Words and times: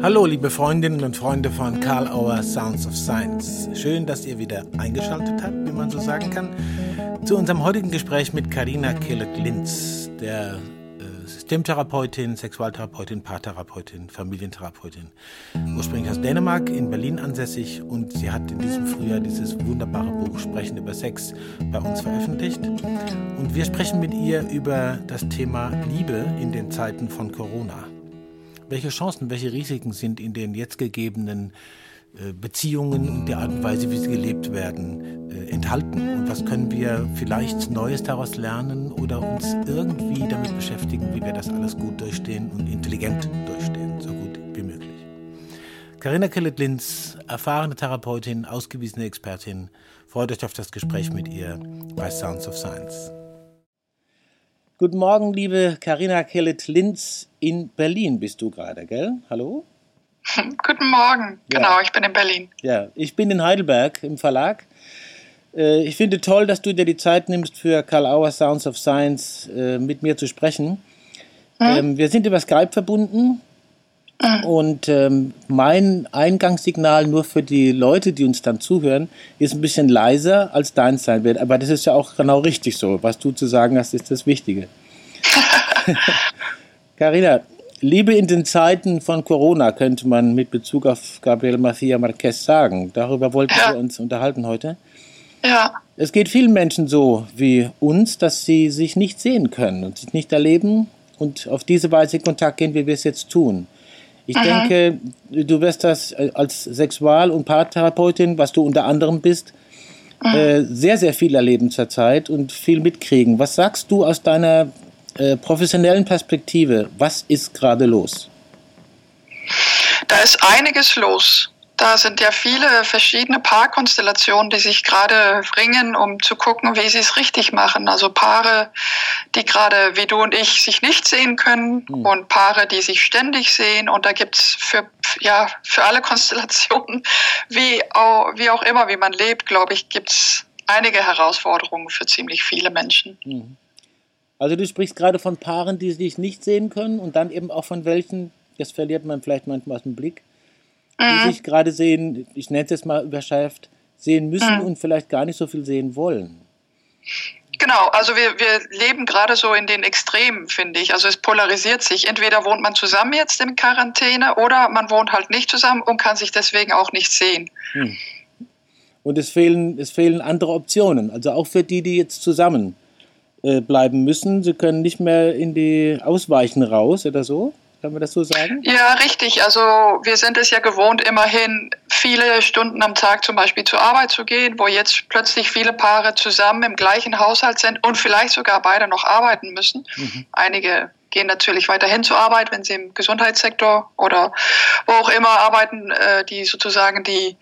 Hallo, 0.00 0.26
liebe 0.26 0.48
Freundinnen 0.48 1.02
und 1.02 1.16
Freunde 1.16 1.50
von 1.50 1.80
Karl 1.80 2.06
Auer 2.06 2.44
Sounds 2.44 2.86
of 2.86 2.96
Science. 2.96 3.68
Schön, 3.74 4.06
dass 4.06 4.24
ihr 4.24 4.38
wieder 4.38 4.64
eingeschaltet 4.78 5.42
habt, 5.42 5.66
wie 5.66 5.72
man 5.72 5.90
so 5.90 5.98
sagen 5.98 6.30
kann, 6.30 6.50
zu 7.24 7.36
unserem 7.36 7.64
heutigen 7.64 7.90
Gespräch 7.90 8.32
mit 8.32 8.48
Karina 8.48 8.92
Kellett-Linz, 8.92 10.08
der 10.20 10.52
äh, 10.54 11.26
Systemtherapeutin, 11.26 12.36
Sexualtherapeutin, 12.36 13.22
Paartherapeutin, 13.22 14.08
Familientherapeutin. 14.08 15.08
Ursprünglich 15.76 16.12
aus 16.12 16.20
Dänemark, 16.20 16.70
in 16.70 16.90
Berlin 16.90 17.18
ansässig 17.18 17.82
und 17.82 18.12
sie 18.12 18.30
hat 18.30 18.52
in 18.52 18.60
diesem 18.60 18.86
Frühjahr 18.86 19.18
dieses 19.18 19.58
wunderbare 19.66 20.12
Buch 20.12 20.38
Sprechen 20.38 20.76
über 20.76 20.94
Sex 20.94 21.34
bei 21.72 21.80
uns 21.80 22.02
veröffentlicht. 22.02 22.60
Und 22.64 23.52
wir 23.52 23.64
sprechen 23.64 23.98
mit 23.98 24.14
ihr 24.14 24.48
über 24.48 25.00
das 25.08 25.28
Thema 25.28 25.72
Liebe 25.90 26.24
in 26.40 26.52
den 26.52 26.70
Zeiten 26.70 27.08
von 27.08 27.32
Corona 27.32 27.88
welche 28.68 28.88
Chancen, 28.88 29.30
welche 29.30 29.52
Risiken 29.52 29.92
sind 29.92 30.20
in 30.20 30.32
den 30.32 30.54
jetzt 30.54 30.78
gegebenen 30.78 31.52
äh, 32.16 32.32
Beziehungen 32.32 33.08
und 33.08 33.26
der 33.26 33.38
Art 33.38 33.50
und 33.50 33.62
Weise, 33.62 33.90
wie 33.90 33.98
sie 33.98 34.08
gelebt 34.08 34.52
werden, 34.52 35.30
äh, 35.30 35.50
enthalten? 35.50 36.20
Und 36.20 36.28
was 36.28 36.44
können 36.44 36.70
wir 36.70 37.08
vielleicht 37.14 37.70
Neues 37.70 38.02
daraus 38.02 38.36
lernen 38.36 38.92
oder 38.92 39.20
uns 39.20 39.46
irgendwie 39.66 40.26
damit 40.28 40.54
beschäftigen, 40.54 41.14
wie 41.14 41.22
wir 41.22 41.32
das 41.32 41.48
alles 41.48 41.76
gut 41.76 42.00
durchstehen 42.00 42.50
und 42.50 42.66
intelligent 42.66 43.28
durchstehen, 43.46 44.00
so 44.00 44.12
gut 44.12 44.38
wie 44.54 44.62
möglich? 44.62 45.06
Carina 46.00 46.28
Kellett-Linz, 46.28 47.18
erfahrene 47.26 47.74
Therapeutin, 47.74 48.44
ausgewiesene 48.44 49.04
Expertin, 49.04 49.68
freut 50.06 50.32
euch 50.32 50.44
auf 50.44 50.52
das 50.52 50.70
Gespräch 50.70 51.12
mit 51.12 51.28
ihr 51.28 51.58
bei 51.96 52.10
Sounds 52.10 52.46
of 52.46 52.56
Science. 52.56 53.10
Guten 54.80 54.98
Morgen, 54.98 55.32
liebe 55.32 55.76
Karina 55.80 56.22
Kellett-Linz. 56.22 57.28
In 57.40 57.68
Berlin 57.70 58.20
bist 58.20 58.40
du 58.40 58.48
gerade, 58.48 58.86
gell? 58.86 59.14
Hallo? 59.28 59.64
Guten 60.36 60.88
Morgen. 60.88 61.40
Ja. 61.52 61.58
Genau, 61.58 61.80
ich 61.82 61.90
bin 61.90 62.04
in 62.04 62.12
Berlin. 62.12 62.48
Ja, 62.62 62.86
ich 62.94 63.16
bin 63.16 63.28
in 63.32 63.42
Heidelberg 63.42 64.00
im 64.04 64.18
Verlag. 64.18 64.66
Äh, 65.52 65.82
ich 65.82 65.96
finde 65.96 66.20
toll, 66.20 66.46
dass 66.46 66.62
du 66.62 66.72
dir 66.72 66.84
die 66.84 66.96
Zeit 66.96 67.28
nimmst, 67.28 67.58
für 67.58 67.82
Karl 67.82 68.06
Auer 68.06 68.30
Sounds 68.30 68.68
of 68.68 68.78
Science 68.78 69.48
äh, 69.48 69.80
mit 69.80 70.04
mir 70.04 70.16
zu 70.16 70.28
sprechen. 70.28 70.80
Hm? 71.58 71.98
Wir 71.98 72.08
sind 72.08 72.24
über 72.24 72.38
Skype 72.38 72.70
verbunden 72.70 73.40
und 74.44 74.88
ähm, 74.88 75.32
mein 75.46 76.08
Eingangssignal 76.10 77.06
nur 77.06 77.22
für 77.22 77.42
die 77.42 77.70
Leute, 77.70 78.12
die 78.12 78.24
uns 78.24 78.42
dann 78.42 78.60
zuhören, 78.60 79.08
ist 79.38 79.54
ein 79.54 79.60
bisschen 79.60 79.88
leiser 79.88 80.52
als 80.52 80.74
dein 80.74 80.98
sein 80.98 81.22
wird. 81.22 81.38
Aber 81.38 81.56
das 81.56 81.68
ist 81.68 81.84
ja 81.84 81.92
auch 81.92 82.16
genau 82.16 82.40
richtig 82.40 82.76
so. 82.78 83.00
Was 83.02 83.18
du 83.18 83.30
zu 83.30 83.46
sagen 83.46 83.78
hast, 83.78 83.94
ist 83.94 84.10
das 84.10 84.26
Wichtige. 84.26 84.66
Carina, 86.96 87.40
Liebe 87.80 88.14
in 88.14 88.26
den 88.26 88.44
Zeiten 88.44 89.00
von 89.00 89.24
Corona 89.24 89.70
könnte 89.72 90.08
man 90.08 90.34
mit 90.34 90.50
Bezug 90.50 90.86
auf 90.86 91.20
Gabriel 91.20 91.58
Macia 91.58 91.98
Marquez 91.98 92.44
sagen. 92.44 92.90
Darüber 92.92 93.32
wollten 93.32 93.54
ja. 93.56 93.72
wir 93.72 93.78
uns 93.78 94.00
unterhalten 94.00 94.46
heute. 94.46 94.76
Ja. 95.44 95.74
Es 95.96 96.12
geht 96.12 96.28
vielen 96.28 96.52
Menschen 96.52 96.88
so 96.88 97.26
wie 97.36 97.70
uns, 97.78 98.18
dass 98.18 98.44
sie 98.44 98.70
sich 98.70 98.96
nicht 98.96 99.20
sehen 99.20 99.50
können 99.50 99.84
und 99.84 99.98
sich 99.98 100.12
nicht 100.12 100.32
erleben 100.32 100.88
und 101.18 101.48
auf 101.48 101.64
diese 101.64 101.92
Weise 101.92 102.16
in 102.16 102.22
Kontakt 102.24 102.56
gehen, 102.56 102.74
wie 102.74 102.86
wir 102.86 102.94
es 102.94 103.04
jetzt 103.04 103.30
tun. 103.30 103.66
Ich 104.26 104.36
Aha. 104.36 104.66
denke, 104.66 104.98
du 105.30 105.60
wirst 105.60 105.84
das 105.84 106.12
als 106.12 106.64
Sexual- 106.64 107.30
und 107.30 107.44
Paartherapeutin, 107.44 108.36
was 108.38 108.52
du 108.52 108.62
unter 108.62 108.84
anderem 108.84 109.20
bist, 109.20 109.54
äh, 110.22 110.62
sehr, 110.64 110.98
sehr 110.98 111.14
viel 111.14 111.34
erleben 111.34 111.70
zurzeit 111.70 112.28
und 112.28 112.50
viel 112.52 112.80
mitkriegen. 112.80 113.38
Was 113.38 113.54
sagst 113.54 113.90
du 113.90 114.04
aus 114.04 114.20
deiner 114.20 114.68
äh, 115.18 115.36
professionellen 115.36 116.04
Perspektive? 116.04 116.88
Was 116.98 117.24
ist 117.28 117.54
gerade 117.54 117.86
los? 117.86 118.28
Da 120.06 120.18
ist 120.18 120.42
einiges 120.42 120.96
los. 120.96 121.50
Da 121.76 121.96
sind 121.96 122.20
ja 122.20 122.32
viele 122.32 122.82
verschiedene 122.82 123.38
Paarkonstellationen, 123.38 124.50
die 124.50 124.58
sich 124.58 124.82
gerade 124.82 125.42
ringen, 125.56 125.94
um 125.94 126.20
zu 126.20 126.34
gucken, 126.34 126.74
wie 126.74 126.88
sie 126.88 126.98
es 126.98 127.16
richtig 127.16 127.52
machen. 127.52 127.88
Also 127.88 128.10
Paare, 128.10 128.72
die 129.36 129.44
gerade 129.44 129.96
wie 129.96 130.06
du 130.06 130.20
und 130.20 130.34
ich 130.34 130.60
sich 130.62 130.82
nicht 130.82 131.06
sehen 131.06 131.36
können 131.36 131.86
mhm. 131.88 132.04
und 132.04 132.28
Paare, 132.28 132.66
die 132.66 132.82
sich 132.82 133.02
ständig 133.02 133.54
sehen. 133.54 133.88
Und 133.88 134.06
da 134.06 134.12
gibt's 134.12 134.56
für, 134.58 134.90
ja, 135.20 135.48
für 135.62 135.84
alle 135.84 136.00
Konstellationen, 136.02 137.04
wie 137.48 137.80
auch, 137.94 138.32
wie 138.34 138.50
auch 138.50 138.62
immer, 138.62 138.88
wie 138.88 138.96
man 138.96 139.12
lebt, 139.12 139.46
glaube 139.46 139.72
ich, 139.72 139.88
gibt's 139.88 140.46
einige 140.66 141.06
Herausforderungen 141.06 141.90
für 141.90 142.06
ziemlich 142.06 142.42
viele 142.42 142.70
Menschen. 142.70 143.18
Mhm. 143.24 143.56
Also 144.38 144.56
du 144.56 144.66
sprichst 144.66 144.94
gerade 144.94 145.18
von 145.18 145.36
Paaren, 145.36 145.78
die 145.78 145.92
sich 145.92 146.18
nicht 146.18 146.44
sehen 146.44 146.70
können 146.70 147.00
und 147.00 147.16
dann 147.16 147.30
eben 147.30 147.50
auch 147.50 147.64
von 147.64 147.84
welchen, 147.84 148.30
das 148.58 148.70
verliert 148.70 149.04
man 149.04 149.20
vielleicht 149.22 149.46
manchmal 149.46 149.76
aus 149.76 149.82
dem 149.82 149.96
Blick, 149.96 150.22
die 151.00 151.04
mhm. 151.04 151.30
sich 151.30 151.42
gerade 151.42 151.72
sehen, 151.72 152.26
ich 152.34 152.50
nenne 152.50 152.64
es 152.64 152.70
jetzt 152.70 152.86
mal 152.86 153.04
überschärft, 153.04 153.68
sehen 153.96 154.30
müssen 154.30 154.58
mhm. 154.58 154.66
und 154.66 154.78
vielleicht 154.78 155.08
gar 155.08 155.24
nicht 155.24 155.36
so 155.36 155.46
viel 155.46 155.64
sehen 155.64 155.96
wollen. 155.96 156.40
Genau, 157.58 157.88
also 157.88 158.14
wir, 158.14 158.38
wir 158.38 158.78
leben 158.78 159.04
gerade 159.04 159.34
so 159.34 159.52
in 159.52 159.66
den 159.66 159.82
Extremen, 159.82 160.48
finde 160.48 160.78
ich. 160.78 160.94
Also 160.94 161.08
es 161.08 161.16
polarisiert 161.16 161.82
sich. 161.82 162.06
Entweder 162.06 162.44
wohnt 162.44 162.60
man 162.60 162.76
zusammen 162.76 163.14
jetzt 163.14 163.40
in 163.40 163.56
Quarantäne 163.56 164.36
oder 164.36 164.68
man 164.68 164.90
wohnt 164.90 165.10
halt 165.10 165.30
nicht 165.30 165.50
zusammen 165.50 165.82
und 165.82 165.96
kann 165.96 166.14
sich 166.14 166.30
deswegen 166.30 166.70
auch 166.70 166.92
nicht 166.92 167.10
sehen. 167.10 167.50
Hm. 167.72 167.96
Und 169.02 169.18
es 169.18 169.30
fehlen, 169.30 169.76
es 169.78 169.90
fehlen 169.90 170.20
andere 170.20 170.52
Optionen. 170.52 171.10
Also 171.10 171.32
auch 171.32 171.48
für 171.48 171.64
die, 171.64 171.82
die 171.82 171.96
jetzt 171.96 172.22
zusammen 172.22 172.76
äh, 173.48 173.60
bleiben 173.62 174.04
müssen. 174.04 174.42
Sie 174.42 174.52
können 174.52 174.82
nicht 174.82 175.00
mehr 175.00 175.34
in 175.34 175.54
die 175.54 175.98
Ausweichen 176.04 176.62
raus 176.62 177.06
oder 177.06 177.24
so. 177.24 177.54
Kann 177.80 177.92
man 177.92 178.00
das 178.00 178.12
so 178.12 178.24
sagen? 178.24 178.60
Ja, 178.62 178.94
richtig. 178.94 179.42
Also 179.42 179.60
wir 179.60 180.16
sind 180.16 180.36
es 180.36 180.50
ja 180.50 180.58
gewohnt, 180.58 181.00
immerhin 181.08 181.70
viele 181.88 182.42
Stunden 182.42 182.82
am 182.82 182.94
Tag 182.94 183.24
zum 183.24 183.36
Beispiel 183.36 183.64
zur 183.64 183.80
Arbeit 183.80 184.10
zu 184.10 184.24
gehen, 184.24 184.58
wo 184.58 184.66
jetzt 184.66 185.08
plötzlich 185.08 185.50
viele 185.50 185.72
Paare 185.72 186.14
zusammen 186.14 186.62
im 186.64 186.76
gleichen 186.76 187.18
Haushalt 187.18 187.58
sind 187.58 187.78
und 187.86 187.96
vielleicht 187.96 188.34
sogar 188.34 188.60
beide 188.60 188.86
noch 188.86 189.04
arbeiten 189.04 189.54
müssen. 189.54 189.86
Mhm. 189.96 190.26
Einige 190.32 190.90
gehen 191.10 191.28
natürlich 191.28 191.68
weiterhin 191.68 192.02
zur 192.04 192.18
Arbeit, 192.18 192.50
wenn 192.50 192.64
sie 192.64 192.74
im 192.74 192.92
Gesundheitssektor 192.92 193.90
oder 193.96 194.32
wo 194.86 194.92
auch 194.92 195.08
immer 195.08 195.30
arbeiten, 195.30 195.90
äh, 195.90 196.24
die 196.24 196.44
sozusagen 196.44 197.02
die 197.04 197.36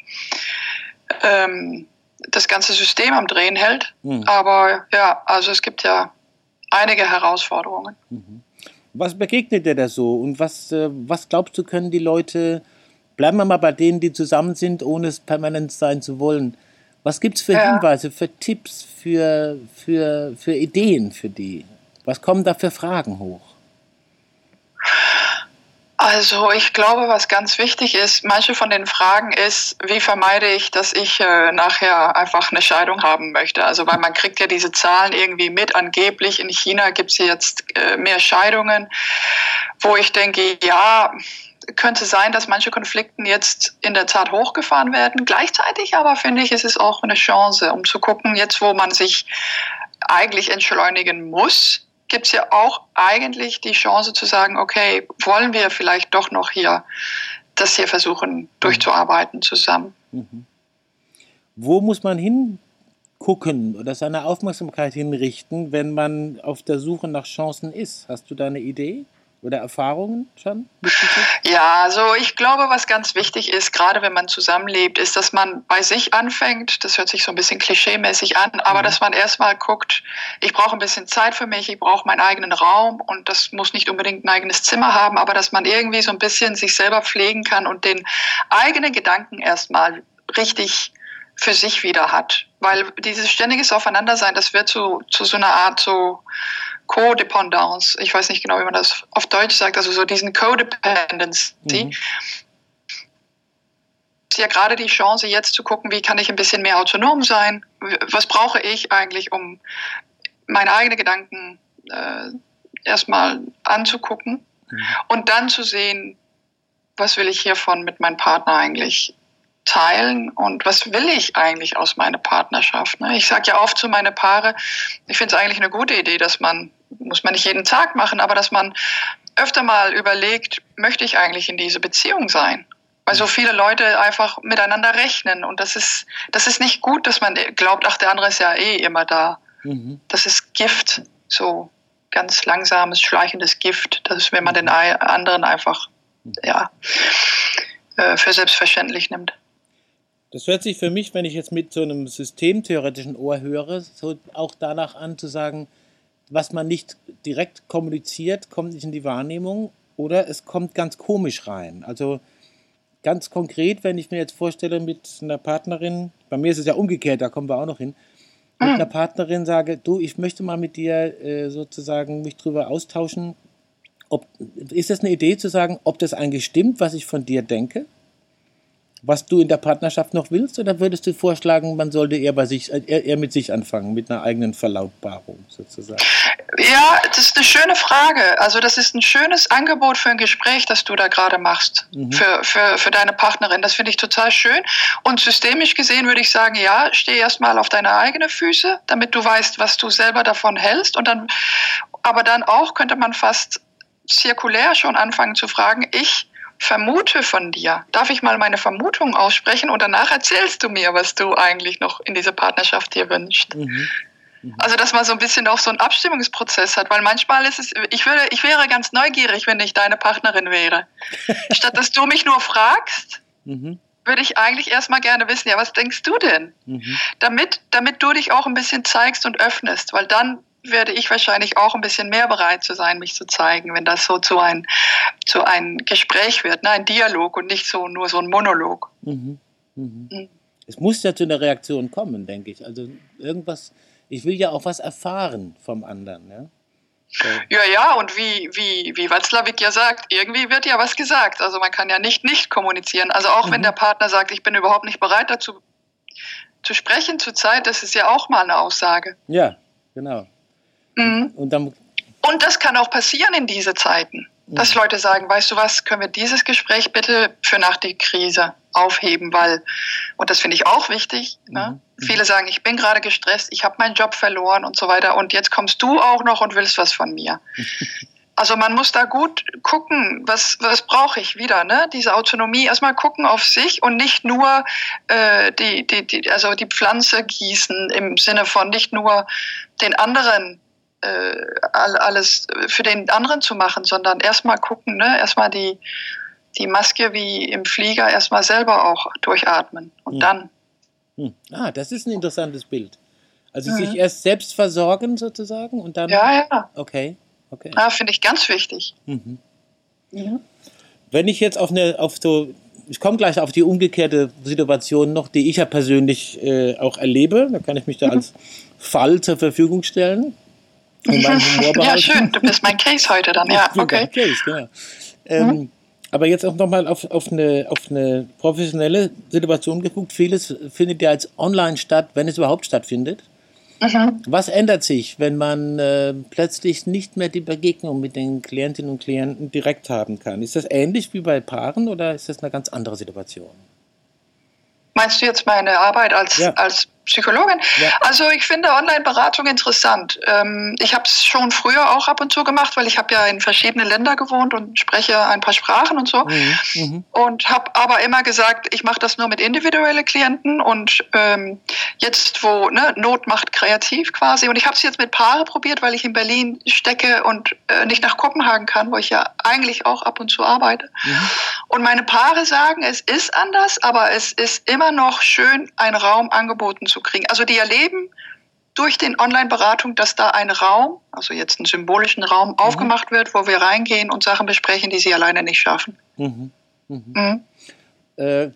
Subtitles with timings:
[1.23, 1.89] ähm,
[2.19, 3.95] das ganze System am Drehen hält.
[4.03, 4.25] Mhm.
[4.27, 6.13] Aber ja, also es gibt ja
[6.71, 7.97] einige Herausforderungen.
[8.11, 8.43] Mhm.
[8.95, 12.63] Was begegnet dir da so und was, äh, was glaubst du, können die Leute,
[13.17, 16.57] bleiben wir mal bei denen, die zusammen sind, ohne es permanent sein zu wollen,
[17.03, 17.75] was gibt es für ja.
[17.75, 21.65] Hinweise, für Tipps, für, für, für Ideen für die?
[22.05, 23.56] Was kommen da für Fragen hoch?
[26.07, 30.71] Also ich glaube, was ganz wichtig ist, manche von den Fragen ist, wie vermeide ich,
[30.71, 33.65] dass ich äh, nachher einfach eine Scheidung haben möchte.
[33.65, 35.75] Also weil man kriegt ja diese Zahlen irgendwie mit.
[35.75, 38.89] Angeblich in China gibt es jetzt äh, mehr Scheidungen,
[39.81, 41.13] wo ich denke, ja,
[41.75, 45.25] könnte sein, dass manche Konflikten jetzt in der Tat hochgefahren werden.
[45.25, 48.93] Gleichzeitig aber finde ich, ist es auch eine Chance, um zu gucken, jetzt wo man
[48.93, 49.27] sich
[50.03, 55.71] eigentlich entschleunigen muss, gibt es ja auch eigentlich die Chance zu sagen, okay, wollen wir
[55.71, 56.85] vielleicht doch noch hier
[57.55, 59.95] das hier versuchen durchzuarbeiten zusammen.
[60.13, 60.47] Mhm.
[61.57, 67.73] Wo muss man hingucken oder seine Aufmerksamkeit hinrichten, wenn man auf der Suche nach Chancen
[67.73, 68.07] ist?
[68.09, 69.07] Hast du da eine Idee?
[69.47, 70.69] Oder Erfahrungen schon
[71.45, 75.65] Ja, also ich glaube, was ganz wichtig ist, gerade wenn man zusammenlebt, ist, dass man
[75.67, 76.83] bei sich anfängt.
[76.83, 78.85] Das hört sich so ein bisschen klischeemäßig an, aber mhm.
[78.85, 80.03] dass man erstmal guckt,
[80.41, 83.73] ich brauche ein bisschen Zeit für mich, ich brauche meinen eigenen Raum und das muss
[83.73, 87.03] nicht unbedingt ein eigenes Zimmer haben, aber dass man irgendwie so ein bisschen sich selber
[87.03, 88.05] pflegen kann und den
[88.51, 90.03] eigenen Gedanken erstmal
[90.37, 90.93] richtig
[91.37, 92.47] für sich wieder hat.
[92.59, 96.21] Weil dieses ständiges Aufeinandersein, das wird zu, zu so einer Art so
[96.87, 101.55] Codependence, ich weiß nicht genau, wie man das auf Deutsch sagt, also so diesen Codependency.
[101.65, 101.93] Mhm.
[104.37, 107.65] ja gerade die Chance, jetzt zu gucken, wie kann ich ein bisschen mehr autonom sein?
[108.11, 109.61] Was brauche ich eigentlich, um
[110.47, 111.59] meine eigenen Gedanken
[111.91, 112.31] äh,
[112.85, 114.87] erstmal anzugucken mhm.
[115.09, 116.17] und dann zu sehen,
[116.97, 119.15] was will ich hiervon mit meinem Partner eigentlich
[119.67, 123.01] teilen und was will ich eigentlich aus meiner Partnerschaft.
[123.01, 123.17] Ne?
[123.17, 124.55] Ich sage ja oft zu meinen Paare,
[125.09, 128.21] ich finde es eigentlich eine gute Idee, dass man, muss man nicht jeden Tag machen,
[128.21, 128.75] aber dass man
[129.37, 132.67] öfter mal überlegt, möchte ich eigentlich in diese Beziehung sein?
[133.05, 137.21] Weil so viele Leute einfach miteinander rechnen und das ist, das ist nicht gut, dass
[137.21, 139.39] man glaubt, ach, der andere ist ja eh immer da.
[139.63, 140.01] Mhm.
[140.09, 141.71] Das ist Gift, so
[142.11, 145.89] ganz langsames, schleichendes Gift, das ist, wenn man den anderen einfach
[146.43, 146.71] ja,
[147.97, 149.33] äh, für selbstverständlich nimmt.
[150.33, 154.19] Das hört sich für mich, wenn ich jetzt mit so einem systemtheoretischen Ohr höre, so
[154.35, 155.69] auch danach an zu sagen,
[156.31, 161.47] was man nicht direkt kommuniziert, kommt nicht in die Wahrnehmung oder es kommt ganz komisch
[161.47, 161.85] rein.
[161.85, 162.21] Also
[163.03, 166.75] ganz konkret, wenn ich mir jetzt vorstelle mit einer Partnerin, bei mir ist es ja
[166.75, 167.95] umgekehrt, da kommen wir auch noch hin,
[168.59, 173.35] mit einer Partnerin sage, du, ich möchte mal mit dir äh, sozusagen mich drüber austauschen.
[174.09, 174.27] Ob,
[174.71, 177.85] ist das eine Idee zu sagen, ob das eigentlich stimmt, was ich von dir denke?
[179.07, 182.45] Was du in der Partnerschaft noch willst, oder würdest du vorschlagen, man sollte eher bei
[182.45, 186.03] sich, eher, eher mit sich anfangen, mit einer eigenen Verlautbarung sozusagen?
[186.59, 188.41] Ja, das ist eine schöne Frage.
[188.41, 192.11] Also das ist ein schönes Angebot für ein Gespräch, das du da gerade machst, mhm.
[192.11, 193.63] für, für, für deine Partnerin.
[193.63, 194.61] Das finde ich total schön.
[195.05, 199.25] Und systemisch gesehen würde ich sagen, ja, steh erstmal auf deine eigenen Füße, damit du
[199.25, 200.97] weißt, was du selber davon hältst.
[200.97, 201.29] Und dann,
[202.03, 203.61] aber dann auch könnte man fast
[204.09, 207.85] zirkulär schon anfangen zu fragen, ich vermute von dir.
[207.93, 212.01] Darf ich mal meine Vermutung aussprechen und danach erzählst du mir, was du eigentlich noch
[212.01, 213.55] in dieser Partnerschaft dir wünschst?
[213.55, 213.89] Mhm.
[214.43, 214.55] Mhm.
[214.59, 217.73] Also, dass man so ein bisschen auch so einen Abstimmungsprozess hat, weil manchmal ist es,
[217.91, 220.87] ich würde, ich wäre ganz neugierig, wenn ich deine Partnerin wäre.
[221.53, 223.79] Statt dass du mich nur fragst, mhm.
[224.05, 226.53] würde ich eigentlich erstmal gerne wissen, ja, was denkst du denn?
[226.67, 226.99] Mhm.
[227.19, 230.39] Damit, damit du dich auch ein bisschen zeigst und öffnest, weil dann
[230.71, 234.05] werde ich wahrscheinlich auch ein bisschen mehr bereit zu sein, mich zu zeigen, wenn das
[234.05, 234.67] so zu ein,
[235.25, 236.71] zu ein Gespräch wird, ne?
[236.71, 238.91] ein Dialog und nicht so nur so ein Monolog.
[239.03, 239.39] Mhm.
[239.75, 240.09] Mhm.
[240.11, 240.29] Mhm.
[240.67, 242.65] Es muss ja zu einer Reaktion kommen, denke ich.
[242.65, 243.73] Also irgendwas,
[244.09, 246.29] ich will ja auch was erfahren vom anderen.
[246.29, 246.47] Ja?
[247.09, 247.29] So.
[247.49, 251.41] Ja, ja, und wie, wie, wie Watzlawick ja sagt, irgendwie wird ja was gesagt.
[251.41, 253.11] Also man kann ja nicht nicht kommunizieren.
[253.11, 253.65] Also auch wenn mhm.
[253.65, 255.63] der Partner sagt, ich bin überhaupt nicht bereit dazu
[256.63, 259.17] zu sprechen zurzeit, das ist ja auch mal eine Aussage.
[259.29, 259.57] Ja,
[259.95, 260.27] genau.
[260.97, 261.33] Mhm.
[261.37, 261.73] Und, dann,
[262.23, 264.81] und das kann auch passieren in diese Zeiten, dass mhm.
[264.83, 269.33] Leute sagen, weißt du was, können wir dieses Gespräch bitte für nach der Krise aufheben,
[269.33, 269.63] weil,
[270.17, 271.81] und das finde ich auch wichtig, ne?
[271.97, 272.07] Mhm.
[272.07, 275.33] viele sagen, ich bin gerade gestresst, ich habe meinen Job verloren und so weiter und
[275.33, 277.41] jetzt kommst du auch noch und willst was von mir.
[278.39, 281.89] Also man muss da gut gucken, was, was brauche ich wieder, ne?
[281.95, 284.63] Diese Autonomie, erstmal gucken auf sich und nicht nur
[285.09, 289.27] äh, die, die, die, also die Pflanze gießen im Sinne von nicht nur
[289.81, 290.61] den anderen
[291.07, 295.19] äh, alles für den anderen zu machen, sondern erstmal gucken, ne?
[295.19, 295.79] erstmal die,
[296.59, 300.21] die Maske wie im Flieger erstmal selber auch durchatmen und hm.
[300.21, 300.51] dann.
[301.17, 301.35] Hm.
[301.53, 302.99] Ah, das ist ein interessantes Bild.
[303.53, 303.77] Also mhm.
[303.77, 306.11] sich erst selbst versorgen sozusagen und dann.
[306.11, 306.71] Ja, ja.
[306.75, 307.17] Okay,
[307.51, 307.71] okay.
[307.75, 308.95] Ja, finde ich ganz wichtig.
[309.07, 309.39] Mhm.
[310.11, 310.41] Ja.
[311.11, 312.49] Wenn ich jetzt auf eine, auf so,
[312.87, 317.49] ich komme gleich auf die umgekehrte Situation noch, die ich ja persönlich äh, auch erlebe,
[317.51, 318.13] da kann ich mich da mhm.
[318.13, 318.35] als
[318.79, 320.35] Fall zur Verfügung stellen
[321.09, 324.09] Ja, schön, du bist mein Case heute dann, ja, okay.
[324.09, 324.69] Case, genau.
[325.27, 325.71] Ähm, mhm.
[326.11, 330.13] Aber jetzt auch nochmal auf, auf, eine, auf eine professionelle Situation geguckt.
[330.13, 333.23] Vieles findet ja als online statt, wenn es überhaupt stattfindet.
[333.81, 334.23] Mhm.
[334.27, 339.03] Was ändert sich, wenn man äh, plötzlich nicht mehr die Begegnung mit den Klientinnen und
[339.03, 340.43] Klienten direkt haben kann?
[340.43, 343.51] Ist das ähnlich wie bei Paaren oder ist das eine ganz andere Situation?
[344.95, 346.55] Meinst du jetzt meine Arbeit als, ja.
[346.55, 347.61] als Psychologin.
[347.81, 347.89] Ja.
[348.01, 350.19] Also ich finde Online-Beratung interessant.
[350.27, 353.27] Ähm, ich habe es schon früher auch ab und zu gemacht, weil ich habe ja
[353.27, 356.25] in verschiedenen Ländern gewohnt und spreche ein paar Sprachen und so.
[356.25, 356.59] Mhm.
[356.75, 357.05] mhm.
[357.13, 361.61] Und habe aber immer gesagt, ich mache das nur mit individuellen Klienten und ähm,
[361.99, 364.49] jetzt, wo ne, Not macht kreativ quasi.
[364.49, 367.87] Und ich habe es jetzt mit Paare probiert, weil ich in Berlin stecke und äh,
[367.87, 370.91] nicht nach Kopenhagen kann, wo ich ja eigentlich auch ab und zu arbeite.
[371.05, 371.31] Mhm.
[371.69, 376.31] Und meine Paare sagen, es ist anders, aber es ist immer noch schön, einen Raum
[376.31, 377.27] angeboten zu zu kriegen.
[377.29, 378.11] Also die erleben
[378.75, 382.59] durch den Online-Beratung, dass da ein Raum, also jetzt einen symbolischen Raum, mhm.
[382.59, 385.97] aufgemacht wird, wo wir reingehen und Sachen besprechen, die sie alleine nicht schaffen.
[386.17, 386.51] Mhm.
[386.89, 387.05] Mhm.
[387.15, 387.45] mhm.
[388.17, 388.51] Äh,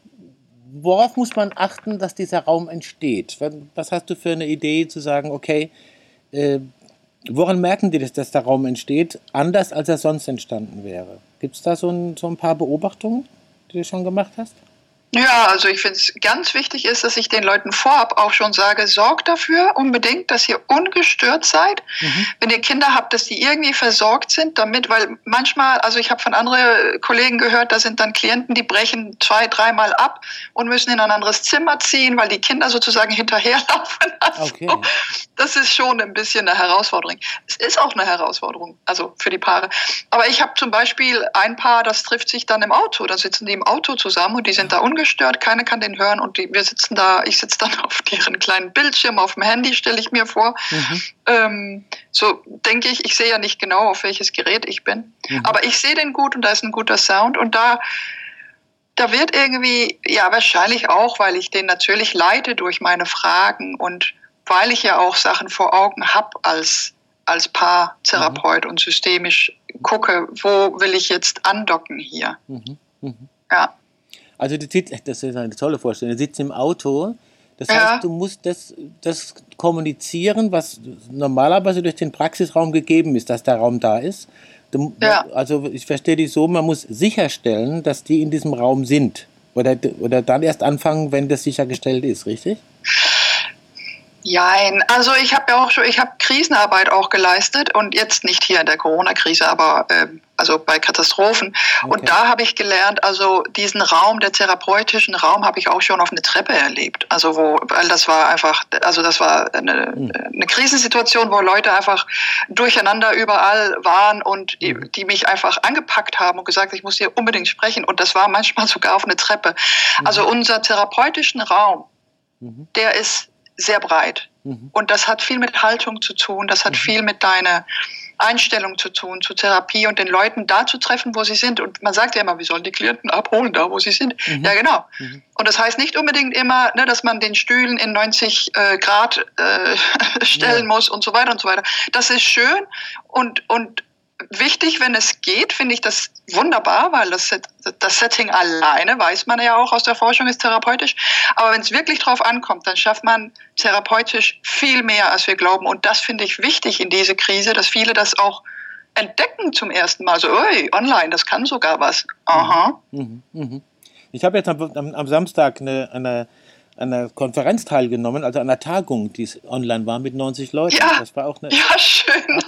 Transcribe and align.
worauf 0.73 1.17
muss 1.17 1.35
man 1.37 1.53
achten, 1.55 1.99
dass 1.99 2.15
dieser 2.15 2.41
Raum 2.41 2.69
entsteht? 2.69 3.39
Was 3.75 3.93
hast 3.93 4.09
du 4.09 4.15
für 4.17 4.33
eine 4.33 4.47
Idee 4.47 4.89
zu 4.89 5.01
sagen, 5.01 5.31
okay, 5.31 5.71
äh, 6.33 6.61
woran 7.29 7.61
merken 7.61 7.91
die, 7.91 7.99
dass, 7.99 8.13
dass 8.13 8.31
der 8.31 8.43
Raum 8.43 8.67
entsteht, 8.67 9.21
anders 9.33 9.73
als 9.73 9.89
er 9.89 9.99
sonst 9.99 10.29
entstanden 10.29 10.85
wäre? 10.85 11.19
Gibt 11.41 11.57
es 11.57 11.63
da 11.63 11.77
so 11.77 11.91
ein, 11.91 12.17
so 12.17 12.29
ein 12.29 12.37
paar 12.37 12.55
Beobachtungen, 12.55 13.29
die 13.73 13.79
du 13.79 13.85
schon 13.85 14.05
gemacht 14.05 14.33
hast? 14.37 14.55
Ja, 15.13 15.47
also 15.47 15.67
ich 15.67 15.81
finde 15.81 15.97
es 15.97 16.15
ganz 16.21 16.55
wichtig 16.55 16.85
ist, 16.85 17.03
dass 17.03 17.17
ich 17.17 17.29
den 17.29 17.43
Leuten 17.43 17.73
vorab 17.73 18.21
auch 18.21 18.33
schon 18.33 18.53
sage, 18.53 18.87
sorgt 18.87 19.27
dafür 19.27 19.73
unbedingt, 19.75 20.31
dass 20.31 20.49
ihr 20.49 20.61
ungestört 20.69 21.45
seid. 21.45 21.83
Mhm. 22.01 22.27
Wenn 22.39 22.51
ihr 22.51 22.61
Kinder 22.61 22.95
habt, 22.95 23.13
dass 23.13 23.25
die 23.25 23.43
irgendwie 23.43 23.73
versorgt 23.73 24.31
sind 24.31 24.57
damit, 24.57 24.89
weil 24.89 25.19
manchmal, 25.25 25.79
also 25.79 25.99
ich 25.99 26.13
habe 26.13 26.23
von 26.23 26.33
anderen 26.33 27.01
Kollegen 27.01 27.39
gehört, 27.39 27.73
da 27.73 27.81
sind 27.81 27.99
dann 27.99 28.13
Klienten, 28.13 28.55
die 28.55 28.63
brechen 28.63 29.17
zwei, 29.19 29.49
dreimal 29.49 29.93
ab 29.95 30.21
und 30.53 30.69
müssen 30.69 30.93
in 30.93 31.01
ein 31.01 31.11
anderes 31.11 31.43
Zimmer 31.43 31.81
ziehen, 31.81 32.17
weil 32.17 32.29
die 32.29 32.41
Kinder 32.41 32.71
sozusagen 32.71 33.11
hinterherlaufen. 33.21 34.13
Also 34.21 34.45
okay. 34.45 34.69
Das 35.35 35.57
ist 35.57 35.75
schon 35.75 36.01
ein 36.01 36.13
bisschen 36.13 36.49
eine 36.49 36.57
Herausforderung. 36.57 37.19
Es 37.49 37.57
ist 37.57 37.81
auch 37.81 37.95
eine 37.95 38.07
Herausforderung, 38.07 38.79
also 38.85 39.15
für 39.19 39.31
die 39.31 39.39
Paare. 39.39 39.71
Aber 40.11 40.29
ich 40.29 40.41
habe 40.41 40.53
zum 40.55 40.71
Beispiel 40.71 41.27
ein 41.35 41.57
Paar, 41.57 41.83
das 41.83 42.05
trifft 42.05 42.29
sich 42.29 42.47
dann 42.47 42.63
im 42.63 42.71
Auto, 42.71 43.07
da 43.07 43.19
sitzen 43.19 43.47
die 43.47 43.55
im 43.55 43.65
Auto 43.65 43.97
zusammen 43.97 44.37
und 44.37 44.47
die 44.47 44.53
sind 44.53 44.71
da 44.71 44.79
ungestört 44.79 45.00
ungestört, 45.01 45.41
keiner 45.41 45.65
kann 45.65 45.81
den 45.81 45.99
hören 45.99 46.21
und 46.21 46.37
die, 46.37 46.49
wir 46.53 46.63
sitzen 46.63 46.95
da, 46.95 47.23
ich 47.25 47.39
sitze 47.39 47.59
dann 47.59 47.75
auf 47.83 48.03
deren 48.03 48.39
kleinen 48.39 48.73
Bildschirm 48.73 49.19
auf 49.19 49.35
dem 49.35 49.43
Handy, 49.43 49.75
stelle 49.75 49.99
ich 49.99 50.13
mir 50.13 50.27
vor. 50.27 50.55
Mhm. 50.71 51.03
Ähm, 51.27 51.85
so 52.11 52.43
denke 52.67 52.89
ich, 52.89 53.05
ich 53.05 53.17
sehe 53.17 53.31
ja 53.31 53.39
nicht 53.39 53.59
genau, 53.59 53.91
auf 53.91 54.03
welches 54.03 54.33
Gerät 54.33 54.69
ich 54.69 54.85
bin, 54.85 55.13
mhm. 55.29 55.45
aber 55.45 55.65
ich 55.65 55.79
sehe 55.79 55.95
den 55.95 56.13
gut 56.13 56.37
und 56.37 56.43
da 56.43 56.51
ist 56.51 56.63
ein 56.63 56.73
guter 56.73 56.99
Sound 56.99 57.37
und 57.39 57.55
da 57.55 57.81
da 58.97 59.13
wird 59.13 59.35
irgendwie, 59.35 59.99
ja, 60.05 60.31
wahrscheinlich 60.31 60.91
auch, 60.91 61.19
weil 61.19 61.37
ich 61.37 61.51
den 61.51 61.65
natürlich 61.65 62.13
leite 62.13 62.55
durch 62.55 62.83
meine 62.83 63.07
Fragen 63.07 63.77
und 63.77 64.13
weil 64.45 64.73
ich 64.73 64.83
ja 64.83 64.99
auch 64.99 65.17
Sachen 65.17 65.49
vor 65.49 65.73
Augen 65.73 66.07
habe 66.07 66.29
als, 66.43 66.93
als 67.25 67.49
Paartherapeut 67.49 68.65
mhm. 68.65 68.73
und 68.73 68.81
systemisch 68.81 69.57
gucke, 69.81 70.29
wo 70.43 70.79
will 70.81 70.93
ich 70.93 71.09
jetzt 71.09 71.47
andocken 71.47 71.99
hier. 71.99 72.37
Mhm. 72.49 72.77
Mhm. 73.01 73.29
Ja. 73.51 73.75
Also 74.41 74.57
sitzt, 74.59 74.95
das 75.05 75.23
ist 75.23 75.37
eine 75.37 75.55
tolle 75.55 75.79
Vorstellung, 75.79 76.17
du 76.17 76.19
sitzt 76.19 76.41
im 76.41 76.51
Auto, 76.51 77.15
das 77.59 77.69
ja. 77.69 77.75
heißt, 77.75 78.05
du 78.05 78.09
musst 78.09 78.47
das, 78.47 78.73
das 79.03 79.35
kommunizieren, 79.59 80.51
was 80.51 80.81
normalerweise 81.11 81.83
durch 81.83 81.97
den 81.97 82.11
Praxisraum 82.11 82.73
gegeben 82.73 83.15
ist, 83.17 83.29
dass 83.29 83.43
der 83.43 83.57
Raum 83.57 83.81
da 83.81 83.99
ist. 83.99 84.31
Du, 84.71 84.95
ja. 85.03 85.27
Also 85.35 85.69
ich 85.71 85.85
verstehe 85.85 86.17
dich 86.17 86.33
so, 86.33 86.49
man 86.49 86.65
muss 86.65 86.81
sicherstellen, 86.81 87.83
dass 87.83 88.03
die 88.03 88.23
in 88.23 88.31
diesem 88.31 88.55
Raum 88.55 88.87
sind. 88.87 89.27
Oder, 89.53 89.77
oder 89.99 90.23
dann 90.23 90.43
erst 90.43 90.63
anfangen, 90.63 91.13
wenn 91.13 91.29
das 91.29 91.43
sichergestellt 91.43 92.05
ist, 92.05 92.25
richtig? 92.25 92.57
Jein, 94.23 94.83
also 94.89 95.11
ich 95.23 95.35
habe 95.35 95.45
ja 95.49 95.63
auch 95.63 95.71
schon, 95.71 95.85
ich 95.85 95.99
habe 95.99 96.13
Krisenarbeit 96.19 96.91
auch 96.91 97.11
geleistet 97.11 97.75
und 97.75 97.95
jetzt 97.95 98.25
nicht 98.25 98.43
hier 98.45 98.61
in 98.61 98.67
der 98.67 98.79
Corona-Krise, 98.79 99.47
aber 99.47 99.87
äh, 99.91 100.07
also 100.41 100.59
bei 100.59 100.79
Katastrophen. 100.79 101.55
Okay. 101.83 101.93
Und 101.93 102.09
da 102.09 102.27
habe 102.27 102.43
ich 102.43 102.57
gelernt, 102.57 103.05
also 103.05 103.43
diesen 103.43 103.83
Raum, 103.83 104.21
der 104.21 104.33
therapeutischen 104.33 105.15
Raum, 105.15 105.45
habe 105.45 105.59
ich 105.59 105.69
auch 105.69 105.83
schon 105.83 106.01
auf 106.01 106.11
eine 106.11 106.23
Treppe 106.23 106.53
erlebt. 106.53 107.07
Also 107.11 107.37
wo, 107.37 107.59
weil 107.63 107.87
das 107.89 108.09
war 108.09 108.29
einfach, 108.29 108.65
also 108.83 109.03
das 109.03 109.21
war 109.21 109.55
eine, 109.55 109.93
mhm. 109.95 110.13
eine 110.35 110.47
Krisensituation, 110.47 111.31
wo 111.31 111.41
Leute 111.41 111.73
einfach 111.73 112.07
durcheinander 112.49 113.13
überall 113.13 113.77
waren 113.83 114.23
und 114.23 114.57
mhm. 114.61 114.91
die 114.93 115.05
mich 115.05 115.29
einfach 115.29 115.59
angepackt 115.63 116.19
haben 116.19 116.39
und 116.39 116.45
gesagt, 116.45 116.73
ich 116.73 116.83
muss 116.83 116.97
hier 116.97 117.17
unbedingt 117.17 117.49
sprechen. 117.49 117.85
Und 117.85 118.01
das 118.01 118.15
war 118.15 118.29
manchmal 118.29 118.67
sogar 118.67 118.97
auf 118.97 119.05
eine 119.05 119.17
Treppe. 119.17 119.51
Mhm. 120.01 120.07
Also 120.07 120.27
unser 120.27 120.63
therapeutischen 120.63 121.41
Raum, 121.43 121.85
mhm. 122.41 122.67
der 122.75 122.95
ist 122.95 123.29
sehr 123.57 123.79
breit. 123.79 124.29
Mhm. 124.45 124.71
Und 124.73 124.91
das 124.91 125.07
hat 125.07 125.23
viel 125.23 125.39
mit 125.39 125.63
Haltung 125.63 126.01
zu 126.01 126.15
tun, 126.15 126.47
das 126.49 126.65
hat 126.65 126.77
viel 126.77 127.03
mit 127.03 127.23
deiner 127.23 127.67
Einstellung 128.21 128.79
zu 128.79 128.89
tun, 128.91 129.21
zur 129.23 129.37
Therapie 129.37 129.87
und 129.87 129.99
den 129.99 130.09
Leuten 130.09 130.47
da 130.47 130.67
zu 130.67 130.79
treffen, 130.79 131.15
wo 131.15 131.25
sie 131.25 131.35
sind. 131.35 131.61
Und 131.61 131.83
man 131.83 131.93
sagt 131.93 132.15
ja 132.15 132.23
immer, 132.23 132.39
wir 132.39 132.45
sollen 132.45 132.63
die 132.63 132.73
Klienten 132.73 133.11
abholen, 133.11 133.53
da 133.53 133.71
wo 133.71 133.79
sie 133.79 133.93
sind. 133.93 134.15
Mhm. 134.27 134.45
Ja, 134.45 134.55
genau. 134.55 134.85
Mhm. 134.99 135.23
Und 135.35 135.49
das 135.49 135.59
heißt 135.59 135.79
nicht 135.79 135.97
unbedingt 135.97 136.37
immer, 136.37 136.71
ne, 136.75 136.85
dass 136.87 137.03
man 137.03 137.21
den 137.21 137.35
Stühlen 137.35 137.79
in 137.79 137.93
90 137.93 138.51
äh, 138.55 138.79
Grad 138.79 139.25
äh, 139.37 139.77
stellen 140.25 140.69
ja. 140.69 140.75
muss 140.75 140.89
und 140.89 141.03
so 141.03 141.13
weiter 141.13 141.33
und 141.33 141.41
so 141.41 141.49
weiter. 141.49 141.63
Das 141.93 142.11
ist 142.11 142.23
schön 142.23 142.67
und, 143.09 143.43
und 143.49 143.83
wichtig, 144.31 144.81
wenn 144.81 144.95
es 144.95 145.21
geht, 145.21 145.53
finde 145.53 145.75
ich 145.75 145.81
das 145.81 146.11
wunderbar, 146.33 146.93
weil 146.93 147.11
das, 147.11 147.31
das 147.79 147.99
Setting 147.99 148.31
alleine, 148.31 148.99
weiß 148.99 149.27
man 149.27 149.41
ja 149.41 149.57
auch 149.57 149.73
aus 149.73 149.85
der 149.85 149.95
Forschung, 149.95 150.27
ist 150.27 150.41
therapeutisch. 150.41 150.95
Aber 151.37 151.53
wenn 151.53 151.61
es 151.61 151.71
wirklich 151.71 151.99
drauf 151.99 152.25
ankommt, 152.25 152.67
dann 152.67 152.77
schafft 152.77 153.05
man 153.05 153.33
therapeutisch 153.57 154.39
viel 154.43 154.83
mehr, 154.83 155.11
als 155.13 155.27
wir 155.27 155.37
glauben. 155.37 155.67
Und 155.67 155.87
das 155.87 156.01
finde 156.01 156.25
ich 156.25 156.39
wichtig 156.39 156.81
in 156.81 156.91
dieser 156.91 157.15
Krise, 157.15 157.53
dass 157.53 157.69
viele 157.69 157.93
das 157.93 158.19
auch 158.19 158.43
entdecken 158.95 159.53
zum 159.53 159.71
ersten 159.71 160.05
Mal. 160.05 160.21
So, 160.21 160.29
oi, 160.29 160.69
online, 160.73 161.11
das 161.11 161.25
kann 161.25 161.47
sogar 161.47 161.81
was. 161.81 162.07
Aha. 162.27 162.81
Mhm, 162.91 163.23
mh, 163.33 163.45
mh. 163.47 163.61
Ich 164.13 164.25
habe 164.25 164.39
jetzt 164.39 164.49
am, 164.49 164.61
am, 164.61 164.95
am 164.95 165.07
Samstag 165.07 165.61
eine, 165.61 165.89
eine 165.93 166.29
einer 166.77 167.09
Konferenz 167.11 167.65
teilgenommen, 167.65 168.25
also 168.25 168.39
einer 168.39 168.59
Tagung, 168.59 169.13
die 169.13 169.29
online 169.47 169.85
war 169.87 169.99
mit 169.99 170.15
90 170.15 170.53
Leuten. 170.53 170.77
Ja, 170.77 170.99
das 170.99 171.15
war 171.15 171.27
auch 171.27 171.43
eine 171.43 171.53
ja, 171.53 171.79
schön. 171.79 172.41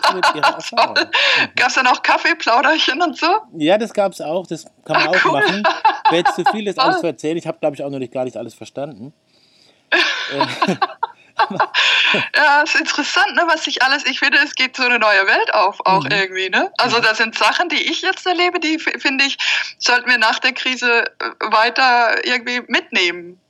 Gab 1.57 1.69
es 1.69 1.75
dann 1.75 1.87
auch 1.87 2.03
Kaffeeplauderchen 2.03 3.03
und 3.03 3.19
so? 3.19 3.27
Ja, 3.57 3.77
das 3.79 3.93
gab 3.93 4.13
es 4.13 4.21
auch, 4.21 4.47
das 4.47 4.65
kann 4.85 5.05
man 5.05 5.09
ah, 5.09 5.11
auch 5.11 5.25
cool. 5.25 5.33
machen. 5.33 5.63
Wäre 6.11 6.23
jetzt 6.23 6.35
zu 6.35 6.45
viel, 6.47 6.65
das 6.65 6.79
alles 6.79 7.01
zu 7.01 7.07
erzählen. 7.07 7.37
Ich 7.37 7.47
habe, 7.47 7.59
glaube 7.59 7.77
ich, 7.77 7.83
auch 7.83 7.91
noch 7.91 7.99
nicht 7.99 8.13
gar 8.13 8.25
nicht 8.25 8.37
alles 8.37 8.55
verstanden. 8.55 9.13
ja, 12.37 12.63
ist 12.63 12.77
interessant, 12.77 13.35
ne, 13.35 13.43
was 13.47 13.65
sich 13.65 13.83
alles, 13.83 14.07
ich 14.07 14.19
finde, 14.19 14.39
es 14.39 14.55
geht 14.55 14.77
so 14.77 14.85
eine 14.85 14.99
neue 14.99 15.27
Welt 15.27 15.53
auf, 15.53 15.79
auch 15.85 16.05
mhm. 16.05 16.11
irgendwie, 16.11 16.49
ne? 16.49 16.73
Also 16.79 17.01
das 17.01 17.19
sind 17.19 17.37
Sachen, 17.37 17.69
die 17.69 17.91
ich 17.91 18.01
jetzt 18.01 18.27
erlebe, 18.27 18.59
die 18.61 18.79
finde 18.79 19.25
ich, 19.25 19.37
sollten 19.79 20.09
wir 20.09 20.17
nach 20.17 20.39
der 20.39 20.53
Krise 20.53 21.05
weiter 21.41 22.25
irgendwie 22.25 22.63
mitnehmen 22.69 23.42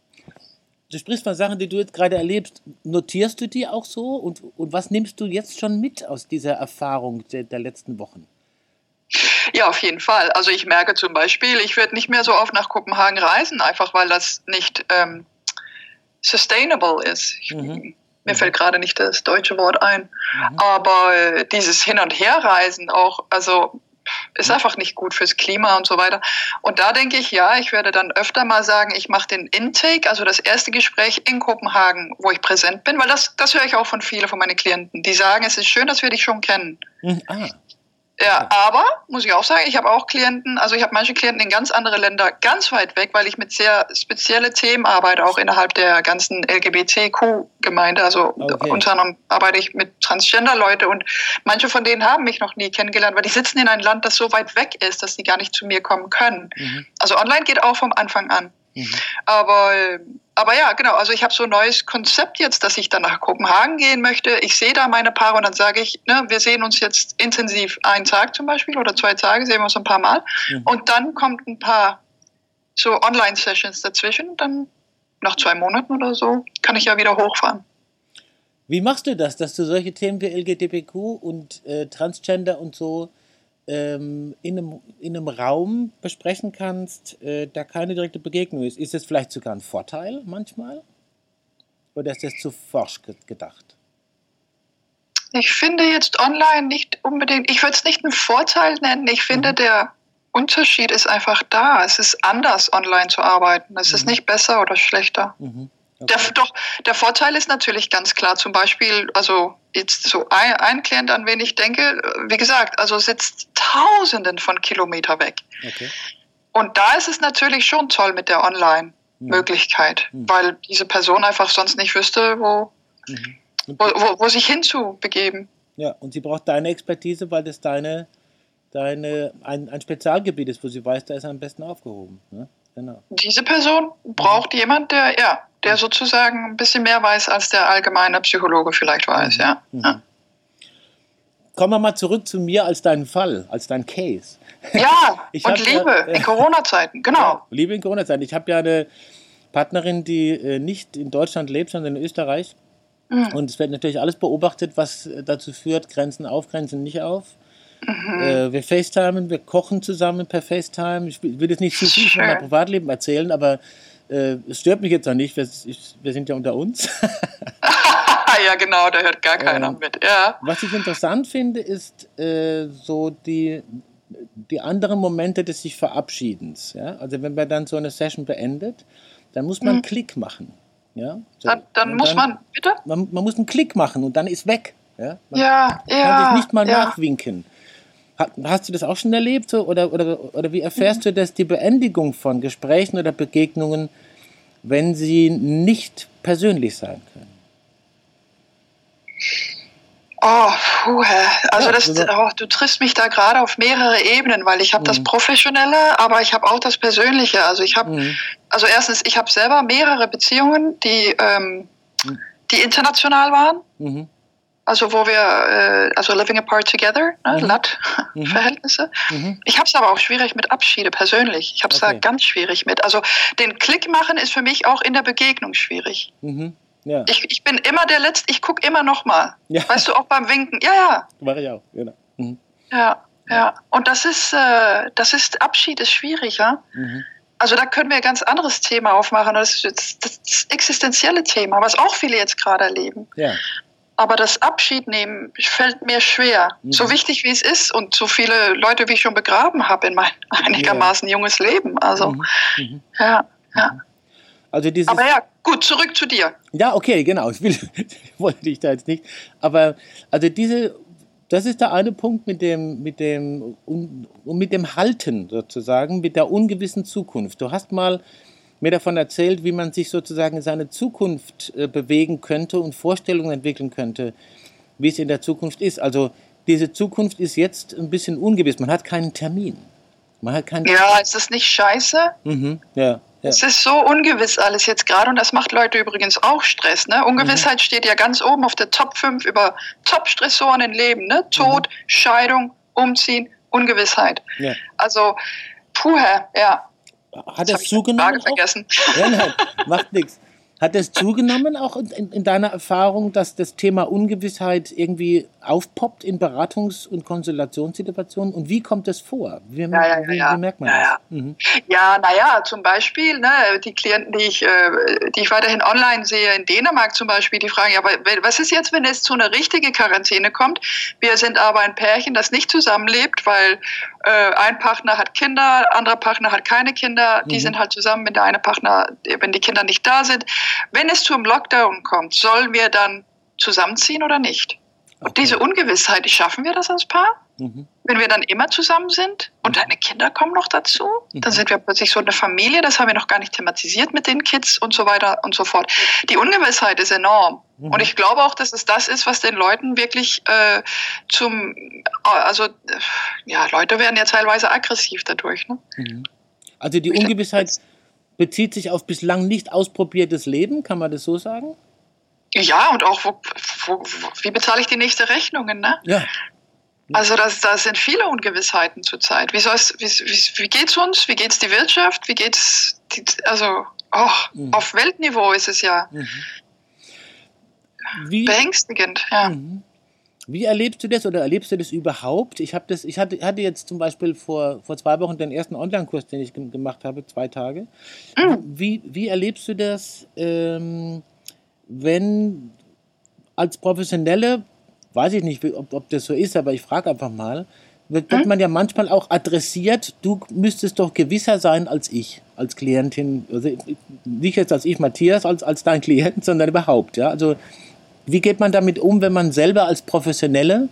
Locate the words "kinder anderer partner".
325.15-326.33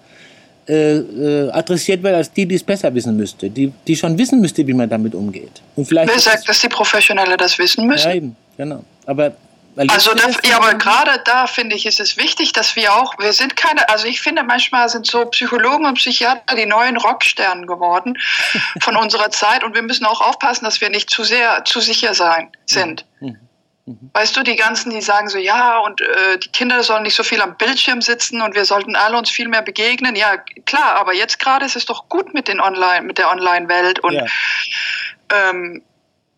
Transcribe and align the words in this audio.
äh, 0.68 0.98
äh, 0.98 1.50
adressiert 1.50 2.02
wird 2.02 2.14
als 2.14 2.32
die, 2.32 2.46
die 2.46 2.54
es 2.54 2.62
besser 2.62 2.94
wissen 2.94 3.16
müsste, 3.16 3.50
die, 3.50 3.72
die 3.86 3.96
schon 3.96 4.16
wissen 4.18 4.40
müsste, 4.40 4.66
wie 4.66 4.74
man 4.74 4.88
damit 4.88 5.14
umgeht. 5.14 5.62
Und 5.74 5.86
vielleicht 5.86 6.12
Wer 6.12 6.20
sagt, 6.20 6.48
dass 6.48 6.60
die 6.60 6.68
Professionelle 6.68 7.36
das 7.36 7.58
wissen 7.58 7.86
müssen? 7.86 8.08
Ja, 8.08 8.14
eben, 8.14 8.36
genau. 8.56 8.84
Aber 9.06 9.32
also 9.76 10.14
das, 10.14 10.36
ja, 10.44 10.56
aber 10.56 10.74
gerade 10.74 11.20
da 11.24 11.46
finde 11.46 11.76
ich, 11.76 11.86
ist 11.86 12.00
es 12.00 12.16
wichtig, 12.16 12.52
dass 12.52 12.76
wir 12.76 12.92
auch, 12.94 13.18
wir 13.18 13.32
sind 13.32 13.56
keine, 13.56 13.88
also 13.88 14.06
ich 14.06 14.20
finde 14.20 14.42
manchmal 14.42 14.88
sind 14.88 15.06
so 15.06 15.24
Psychologen 15.26 15.86
und 15.86 15.94
Psychiater 15.94 16.54
die 16.54 16.66
neuen 16.66 16.96
Rocksternen 16.96 17.66
geworden 17.66 18.18
von 18.80 18.96
unserer 18.96 19.30
Zeit 19.30 19.64
und 19.64 19.74
wir 19.74 19.82
müssen 19.82 20.04
auch 20.04 20.20
aufpassen, 20.20 20.64
dass 20.64 20.80
wir 20.80 20.90
nicht 20.90 21.08
zu 21.08 21.24
sehr, 21.24 21.64
zu 21.64 21.80
sicher 21.80 22.14
sein 22.14 22.50
sind. 22.66 23.06
Mhm. 23.20 23.38
Mhm. 23.90 24.10
Weißt 24.12 24.36
du, 24.36 24.42
die 24.42 24.56
ganzen, 24.56 24.90
die 24.90 25.00
sagen 25.00 25.28
so, 25.28 25.38
ja, 25.38 25.78
und 25.78 26.00
äh, 26.00 26.38
die 26.38 26.48
Kinder 26.50 26.82
sollen 26.82 27.02
nicht 27.02 27.16
so 27.16 27.24
viel 27.24 27.40
am 27.40 27.56
Bildschirm 27.56 28.00
sitzen 28.00 28.40
und 28.40 28.54
wir 28.54 28.64
sollten 28.64 28.94
alle 28.94 29.18
uns 29.18 29.30
viel 29.30 29.48
mehr 29.48 29.62
begegnen. 29.62 30.14
Ja, 30.14 30.36
klar, 30.64 30.94
aber 30.94 31.14
jetzt 31.14 31.40
gerade 31.40 31.66
ist 31.66 31.76
es 31.76 31.86
doch 31.86 32.08
gut 32.08 32.32
mit 32.32 32.46
den 32.46 32.60
Online, 32.60 33.02
mit 33.02 33.18
der 33.18 33.30
Online-Welt 33.30 33.98
und 34.00 34.12
ja. 34.12 34.26
ähm, 35.32 35.82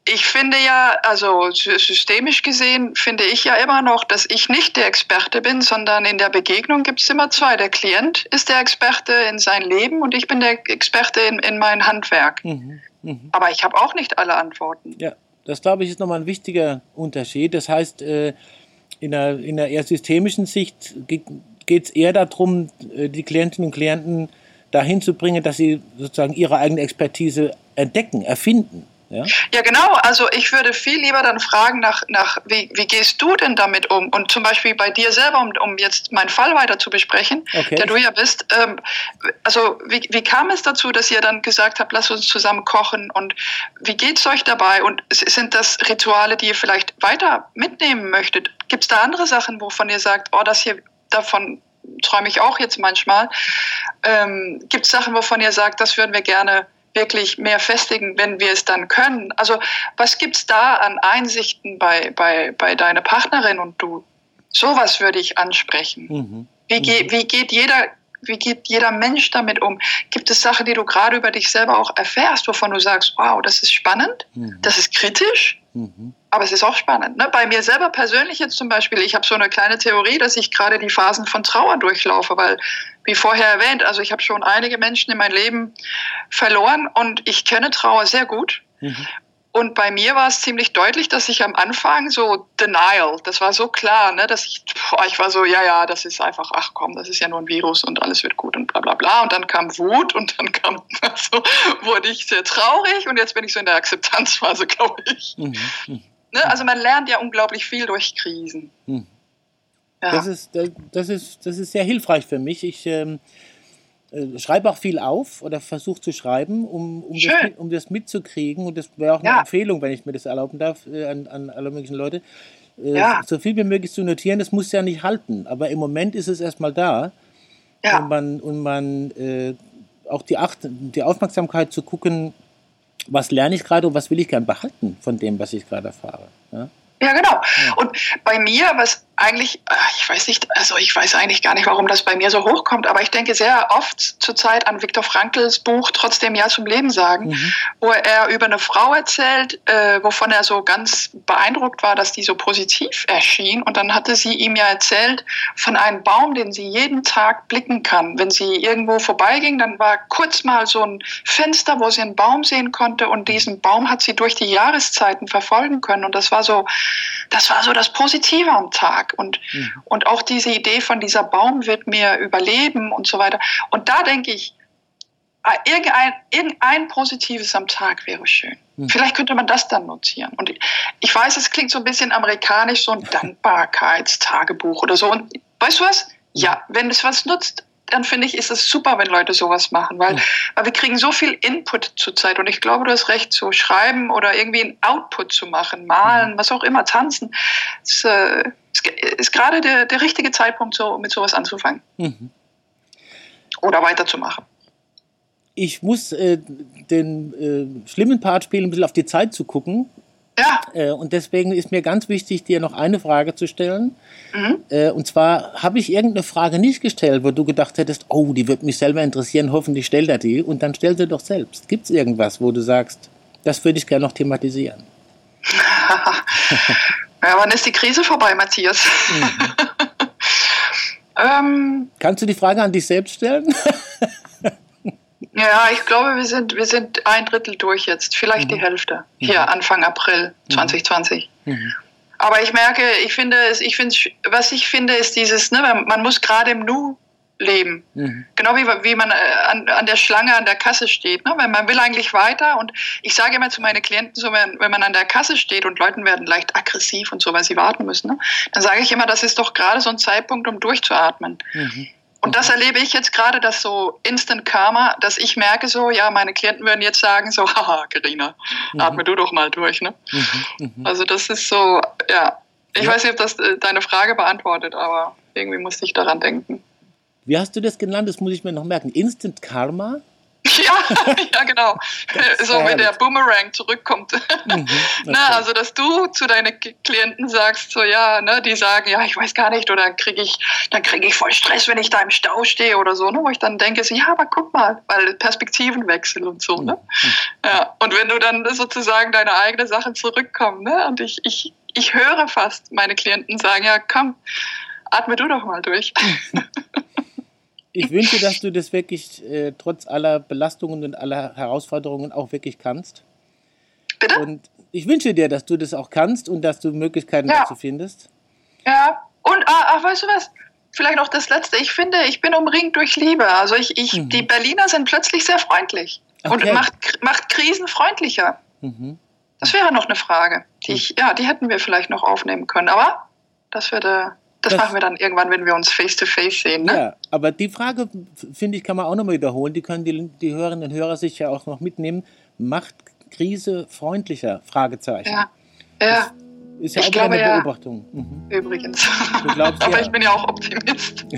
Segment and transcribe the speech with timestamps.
[0.09, 4.87] ich finde ja, also systemisch gesehen, finde ich ja immer noch, dass ich nicht der
[4.87, 7.57] Experte bin, sondern in der Begegnung gibt es immer zwei.
[7.57, 11.59] Der Klient ist der Experte in sein Leben und ich bin der Experte in, in
[11.59, 12.45] mein Handwerk.
[12.45, 12.81] Mhm.
[13.03, 13.29] Mhm.
[13.31, 14.97] Aber ich habe auch nicht alle Antworten.
[14.99, 15.13] Ja,
[15.45, 17.55] das glaube ich ist nochmal ein wichtiger Unterschied.
[17.55, 18.35] Das heißt, äh,
[19.01, 23.75] in einer, in einer eher systemischen Sicht geht es eher darum, äh, die Klientinnen und
[23.75, 24.29] Klienten
[24.71, 28.87] dahin zu bringen, dass sie sozusagen ihre eigene Expertise entdecken, erfinden.
[29.13, 29.25] Ja?
[29.53, 29.93] ja, genau.
[30.03, 33.91] Also ich würde viel lieber dann fragen nach, nach wie, wie gehst du denn damit
[33.91, 34.09] um?
[34.09, 37.75] Und zum Beispiel bei dir selber, um, um jetzt meinen Fall weiter zu besprechen, okay.
[37.75, 38.47] der du ja bist.
[38.59, 38.81] Ähm,
[39.45, 43.11] also wie, wie kam es dazu, dass ihr dann gesagt habt, lass uns zusammen kochen?
[43.11, 43.35] Und
[43.81, 44.83] wie geht es euch dabei?
[44.83, 48.51] Und sind das Rituale, die ihr vielleicht weiter mitnehmen möchtet?
[48.69, 50.79] Gibt es da andere Sachen, wovon ihr sagt, oh, das hier,
[51.11, 51.61] davon
[52.03, 53.29] träume ich auch jetzt manchmal?
[54.05, 58.41] Ähm, Gibt es Sachen, wovon ihr sagt, das würden wir gerne wirklich mehr festigen, wenn
[58.41, 59.33] wir es dann können.
[59.33, 59.59] Also
[59.97, 64.05] was gibt es da an Einsichten bei, bei, bei deiner Partnerin und du?
[64.51, 66.07] Sowas würde ich ansprechen.
[66.11, 66.47] Mhm.
[66.69, 67.11] Wie, ge, mhm.
[67.11, 67.89] wie geht jeder
[68.25, 69.81] wie geht jeder Mensch damit um?
[70.11, 73.43] Gibt es Sachen, die du gerade über dich selber auch erfährst, wovon du sagst, wow,
[73.43, 74.59] das ist spannend, mhm.
[74.63, 76.15] das ist kritisch, mhm.
[76.31, 77.17] aber es ist auch spannend.
[77.17, 77.29] Ne?
[77.33, 80.51] Bei mir selber persönlich jetzt zum Beispiel, ich habe so eine kleine Theorie, dass ich
[80.51, 82.59] gerade die Phasen von Trauer durchlaufe, weil
[83.05, 85.75] wie vorher erwähnt, also ich habe schon einige Menschen in meinem Leben
[86.31, 88.63] verloren und ich kenne Trauer sehr gut.
[88.81, 89.07] Mhm.
[89.55, 93.53] Und bei mir war es ziemlich deutlich, dass ich am Anfang so Denial, das war
[93.53, 96.71] so klar, ne, dass ich, boah, ich war so, ja, ja, das ist einfach, ach
[96.73, 99.23] komm, das ist ja nur ein Virus und alles wird gut und bla bla bla.
[99.23, 101.43] Und dann kam Wut und dann kam, also,
[101.83, 105.35] wurde ich sehr traurig und jetzt bin ich so in der Akzeptanzphase, glaube ich.
[105.37, 105.55] Mhm.
[105.87, 106.03] mhm.
[106.35, 108.71] Ne, also man lernt ja unglaublich viel durch Krisen.
[108.87, 109.07] Mhm.
[110.03, 110.13] Ja.
[110.13, 110.51] Das, ist,
[110.93, 112.65] das, ist, das ist sehr hilfreich für mich.
[112.65, 113.21] Ich ähm,
[114.13, 118.67] äh, schreibe auch viel auf oder versuche zu schreiben, um, um, das, um das mitzukriegen.
[118.67, 119.41] Und das wäre auch eine ja.
[119.41, 122.23] Empfehlung, wenn ich mir das erlauben darf, äh, an, an alle möglichen Leute.
[122.83, 123.23] Äh, ja.
[123.27, 125.47] So viel wie möglich zu notieren, das muss ja nicht halten.
[125.47, 127.13] Aber im Moment ist es erstmal da.
[127.85, 127.99] Ja.
[127.99, 129.55] Und man, und man äh,
[130.09, 132.35] auch die, Acht, die Aufmerksamkeit zu gucken,
[133.09, 135.89] was lerne ich gerade und was will ich gern behalten von dem, was ich gerade
[135.89, 136.29] erfahre.
[136.53, 136.69] Ja?
[137.03, 137.41] Ja, genau.
[137.77, 137.91] Und
[138.23, 141.87] bei mir, was eigentlich, äh, ich weiß nicht, also ich weiß eigentlich gar nicht, warum
[141.87, 145.91] das bei mir so hochkommt, aber ich denke sehr oft zurzeit an Viktor Frankls Buch
[145.93, 147.55] Trotzdem Ja zum Leben sagen, mhm.
[147.81, 152.23] wo er über eine Frau erzählt, äh, wovon er so ganz beeindruckt war, dass die
[152.23, 153.63] so positiv erschien.
[153.63, 155.25] Und dann hatte sie ihm ja erzählt
[155.57, 158.19] von einem Baum, den sie jeden Tag blicken kann.
[158.19, 162.45] Wenn sie irgendwo vorbeiging, dann war kurz mal so ein Fenster, wo sie einen Baum
[162.45, 166.05] sehen konnte und diesen Baum hat sie durch die Jahreszeiten verfolgen können.
[166.05, 166.67] Und das war so,
[167.31, 169.73] das war so das Positive am Tag und, mhm.
[169.85, 173.39] und auch diese Idee von dieser Baum wird mir überleben und so weiter.
[173.71, 174.55] Und da denke ich,
[175.43, 178.57] ah, irgendein, irgendein Positives am Tag wäre schön.
[178.77, 178.89] Mhm.
[178.89, 180.33] Vielleicht könnte man das dann notieren.
[180.37, 180.53] Und
[181.01, 185.11] ich weiß, es klingt so ein bisschen amerikanisch, so ein Dankbarkeitstagebuch oder so.
[185.11, 186.09] Und weißt du was?
[186.35, 189.99] Ja, wenn es was nutzt, dann finde ich, ist es super, wenn Leute sowas machen,
[189.99, 190.17] weil,
[190.55, 194.11] weil wir kriegen so viel Input zurzeit und ich glaube, du hast recht, zu schreiben
[194.11, 196.39] oder irgendwie einen Output zu machen, malen, mhm.
[196.39, 197.31] was auch immer, tanzen,
[197.83, 198.87] ist, äh, ist,
[199.19, 201.83] ist gerade der, der richtige Zeitpunkt, so, mit sowas anzufangen.
[201.99, 202.31] Mhm.
[203.61, 204.45] Oder weiterzumachen.
[205.55, 206.39] Ich muss äh,
[206.91, 209.91] den äh, schlimmen Part spielen, ein bisschen auf die Zeit zu gucken.
[210.39, 210.61] Ja.
[210.73, 213.95] Äh, und deswegen ist mir ganz wichtig, dir noch eine Frage zu stellen.
[214.33, 214.59] Mhm.
[214.71, 218.49] Äh, und zwar habe ich irgendeine Frage nicht gestellt, wo du gedacht hättest, oh, die
[218.49, 220.43] wird mich selber interessieren, hoffentlich stellt er die.
[220.43, 221.69] Und dann stell sie doch selbst.
[221.69, 223.11] Gibt es irgendwas, wo du sagst,
[223.45, 224.83] das würde ich gerne noch thematisieren?
[227.23, 228.87] ja, wann ist die Krise vorbei, Matthias?
[229.11, 229.29] Mhm.
[231.29, 233.53] ähm, Kannst du die Frage an dich selbst stellen?
[235.43, 238.55] Ja, ich glaube, wir sind, wir sind ein Drittel durch jetzt, vielleicht mhm.
[238.55, 239.05] die Hälfte.
[239.19, 239.49] Hier mhm.
[239.49, 241.29] Anfang April 2020.
[241.45, 241.55] Mhm.
[241.55, 241.75] mhm.
[242.19, 243.97] Aber ich merke, ich finde es, ich finde,
[244.31, 246.97] was ich finde, ist dieses, ne, man muss gerade im Nu
[247.43, 247.85] leben.
[247.95, 248.25] Mhm.
[248.37, 249.15] Genau wie, wie man äh,
[249.49, 251.25] an, an der Schlange an der Kasse steht.
[251.27, 251.35] Ne?
[251.37, 252.59] Weil man will eigentlich weiter.
[252.59, 255.67] Und ich sage immer zu meinen Klienten, so wenn, wenn man an der Kasse steht
[255.67, 258.19] und Leuten werden leicht aggressiv und so, weil sie warten müssen, ne?
[258.53, 261.39] dann sage ich immer, das ist doch gerade so ein Zeitpunkt, um durchzuatmen.
[262.23, 262.29] Mhm.
[262.29, 266.11] Und das erlebe ich jetzt gerade, dass so Instant Karma, dass ich merke so, ja,
[266.11, 268.35] meine Klienten würden jetzt sagen so, haha, Karina,
[268.73, 268.81] mhm.
[268.81, 269.95] atme du doch mal durch, ne?
[270.13, 270.89] Mhm, mh.
[270.89, 272.39] Also das ist so, ja,
[272.75, 272.91] ich ja.
[272.91, 276.63] weiß nicht, ob das äh, deine Frage beantwortet, aber irgendwie musste ich daran denken.
[277.25, 278.09] Wie hast du das genannt?
[278.09, 278.91] Das muss ich mir noch merken.
[278.91, 280.01] Instant Karma?
[280.65, 281.79] Ja, ja genau.
[282.43, 284.13] So wenn der Boomerang zurückkommt.
[284.47, 284.67] Mhm,
[285.05, 289.17] Na, also dass du zu deinen Klienten sagst, so ja, ne, die sagen, ja, ich
[289.17, 290.37] weiß gar nicht, oder kriege ich,
[290.71, 293.29] dann kriege ich voll Stress, wenn ich da im Stau stehe oder so, ne, wo
[293.29, 296.77] ich dann denke, so, ja, aber guck mal, weil Perspektivenwechsel und so, ne?
[297.03, 297.15] Mhm.
[297.45, 301.95] Ja, und wenn du dann sozusagen deine eigene Sache zurückkommst, ne, und ich, ich, ich
[301.95, 304.17] höre fast meine Klienten sagen, ja, komm,
[304.91, 305.93] atme du doch mal durch.
[307.73, 312.59] ich wünsche, dass du das wirklich äh, trotz aller Belastungen und aller Herausforderungen auch wirklich
[312.59, 313.03] kannst.
[313.99, 314.19] Bitte?
[314.21, 317.41] Und ich wünsche dir, dass du das auch kannst und dass du Möglichkeiten ja.
[317.41, 318.09] dazu findest.
[318.67, 320.31] Ja, und ah, ach, weißt du was?
[320.73, 321.59] Vielleicht noch das Letzte.
[321.59, 323.27] Ich finde, ich bin umringt durch Liebe.
[323.27, 324.09] Also ich, ich mhm.
[324.09, 326.49] die Berliner sind plötzlich sehr freundlich okay.
[326.49, 328.39] und macht, macht Krisen freundlicher.
[328.61, 328.99] Mhm.
[329.39, 332.69] Das wäre noch eine Frage, die ich, ja, die hätten wir vielleicht noch aufnehmen können.
[332.69, 333.09] Aber
[333.51, 336.65] das würde das, das, machen wir dann irgendwann, wenn wir uns face to face sehen.
[336.65, 336.75] Ne?
[336.75, 337.89] Ja, aber die Frage,
[338.33, 339.55] finde ich, kann man auch nochmal wiederholen.
[339.55, 342.05] Die können die, die Hörerinnen und Hörer sich ja auch noch mitnehmen.
[342.39, 342.75] Macht
[343.11, 344.43] Krise freundlicher?
[344.45, 345.13] Fragezeichen.
[345.13, 345.31] Ja.
[345.81, 346.11] ja.
[346.61, 347.85] Ist ja ich auch glaube, eine Beobachtung.
[347.93, 348.01] Ja.
[348.01, 348.31] Mhm.
[348.31, 348.89] Übrigens.
[349.35, 349.83] Glaubst, aber ja.
[349.83, 351.07] ich bin ja auch Optimist.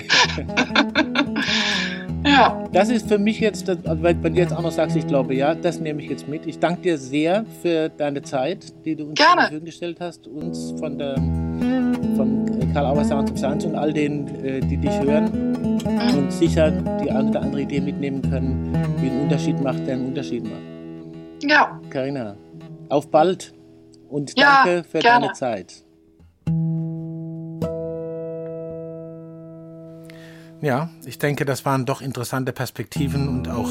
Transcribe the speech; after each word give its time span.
ja. 2.27 2.65
Das 2.73 2.89
ist 2.91 3.09
für 3.09 3.19
mich 3.19 3.41
jetzt, 3.41 3.67
weil 3.69 4.15
du 4.15 4.31
jetzt 4.31 4.53
auch 4.53 4.63
noch 4.63 4.73
sagst, 4.73 4.97
ich 4.97 5.07
glaube, 5.07 5.35
ja, 5.35 5.55
das 5.55 5.81
nehme 5.81 6.03
ich 6.03 6.11
jetzt 6.11 6.29
mit. 6.29 6.47
Ich 6.47 6.59
danke 6.59 6.83
dir 6.83 6.99
sehr 6.99 7.45
für 7.63 7.89
deine 7.89 8.23
Zeit, 8.23 8.73
die 8.85 8.97
du 8.97 9.05
uns 9.07 9.21
zur 9.21 9.27
Verfügung 9.27 9.65
gestellt 9.65 9.99
hast, 10.01 10.27
uns 10.27 10.75
von 10.79 10.99
der 10.99 11.15
von 12.17 12.73
Karl 12.73 12.87
Auer 12.87 13.05
Sound 13.05 13.31
of 13.31 13.39
Science 13.39 13.65
und 13.65 13.75
all 13.75 13.93
denen, 13.93 14.29
äh, 14.45 14.61
die 14.61 14.77
dich 14.77 14.91
hören 15.01 15.55
und 16.17 16.33
sicher 16.33 16.71
die 16.71 17.11
eine 17.11 17.31
oder 17.31 17.43
andere 17.43 17.63
Idee 17.63 17.81
mitnehmen 17.81 18.23
können, 18.23 18.73
wie 19.01 19.11
ein 19.11 19.23
Unterschied 19.23 19.61
macht, 19.61 19.87
der 19.87 19.95
einen 19.95 20.07
Unterschied 20.07 20.45
macht. 20.45 20.63
Ja. 21.43 21.81
Carina, 21.91 22.37
auf 22.89 23.11
bald 23.11 23.53
und 24.09 24.39
danke 24.39 24.77
ja, 24.77 24.83
für 24.83 24.99
gerne. 24.99 25.27
deine 25.27 25.33
Zeit. 25.35 25.84
Ja, 30.65 30.89
ich 31.05 31.19
denke, 31.19 31.45
das 31.45 31.67
waren 31.67 31.85
doch 31.85 32.01
interessante 32.01 32.51
Perspektiven 32.55 33.29
und 33.29 33.51
auch 33.51 33.69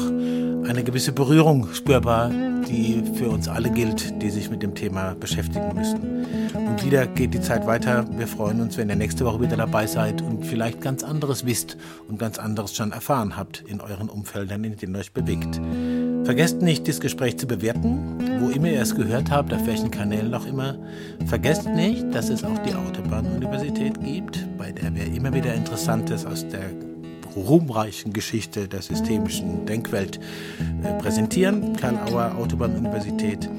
eine 0.68 0.84
gewisse 0.84 1.10
Berührung 1.10 1.66
spürbar, 1.74 2.30
die 2.68 3.02
für 3.16 3.30
uns 3.30 3.48
alle 3.48 3.70
gilt, 3.70 4.22
die 4.22 4.30
sich 4.30 4.48
mit 4.48 4.62
dem 4.62 4.76
Thema 4.76 5.16
beschäftigen 5.16 5.74
müssen. 5.74 6.24
Und 6.54 6.84
wieder 6.84 7.08
geht 7.08 7.34
die 7.34 7.40
Zeit 7.40 7.66
weiter. 7.66 8.06
Wir 8.16 8.28
freuen 8.28 8.60
uns, 8.60 8.76
wenn 8.76 8.90
ihr 8.90 8.94
nächste 8.94 9.24
Woche 9.24 9.40
wieder 9.40 9.56
dabei 9.56 9.88
seid 9.88 10.22
und 10.22 10.46
vielleicht 10.46 10.80
ganz 10.80 11.02
anderes 11.02 11.44
wisst 11.44 11.76
und 12.06 12.20
ganz 12.20 12.38
anderes 12.38 12.76
schon 12.76 12.92
erfahren 12.92 13.36
habt 13.36 13.64
in 13.66 13.80
euren 13.80 14.08
Umfeldern, 14.08 14.62
in 14.62 14.76
denen 14.76 14.94
ihr 14.94 15.00
euch 15.00 15.12
bewegt. 15.12 15.60
Vergesst 16.24 16.62
nicht, 16.62 16.86
das 16.86 17.00
Gespräch 17.00 17.38
zu 17.38 17.48
bewerten, 17.48 18.38
wo 18.38 18.50
immer 18.50 18.68
ihr 18.68 18.80
es 18.80 18.94
gehört 18.94 19.32
habt, 19.32 19.52
auf 19.52 19.66
welchen 19.66 19.90
Kanälen 19.90 20.32
auch 20.32 20.46
immer. 20.46 20.78
Vergesst 21.26 21.66
nicht, 21.66 22.14
dass 22.14 22.28
es 22.28 22.44
auch 22.44 22.58
die 22.60 22.74
Autobahnuniversität 22.74 24.00
gibt, 24.00 24.46
bei 24.64 24.72
der 24.72 24.94
wir 24.94 25.04
immer 25.04 25.34
wieder 25.34 25.52
Interessantes 25.52 26.24
aus 26.24 26.48
der 26.48 26.70
ruhmreichen 27.36 28.14
Geschichte 28.14 28.66
der 28.66 28.80
systemischen 28.80 29.66
Denkwelt 29.66 30.18
äh, 30.82 30.94
präsentieren. 30.94 31.76
Karl 31.76 31.98
Auer, 32.08 32.34
Autobahnuniversität. 32.38 33.50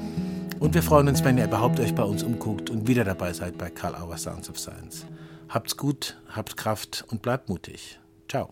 Und 0.58 0.74
wir 0.74 0.82
freuen 0.82 1.06
uns, 1.06 1.22
wenn 1.22 1.38
ihr 1.38 1.44
überhaupt 1.44 1.78
euch 1.78 1.94
bei 1.94 2.02
uns 2.02 2.24
umguckt 2.24 2.70
und 2.70 2.88
wieder 2.88 3.04
dabei 3.04 3.32
seid 3.32 3.56
bei 3.56 3.70
Karl 3.70 3.94
Auer 3.94 4.16
Sounds 4.18 4.50
of 4.50 4.58
Science. 4.58 5.06
Habt's 5.48 5.76
gut, 5.76 6.20
habt 6.28 6.56
Kraft 6.56 7.04
und 7.08 7.22
bleibt 7.22 7.48
mutig. 7.48 8.00
Ciao. 8.28 8.50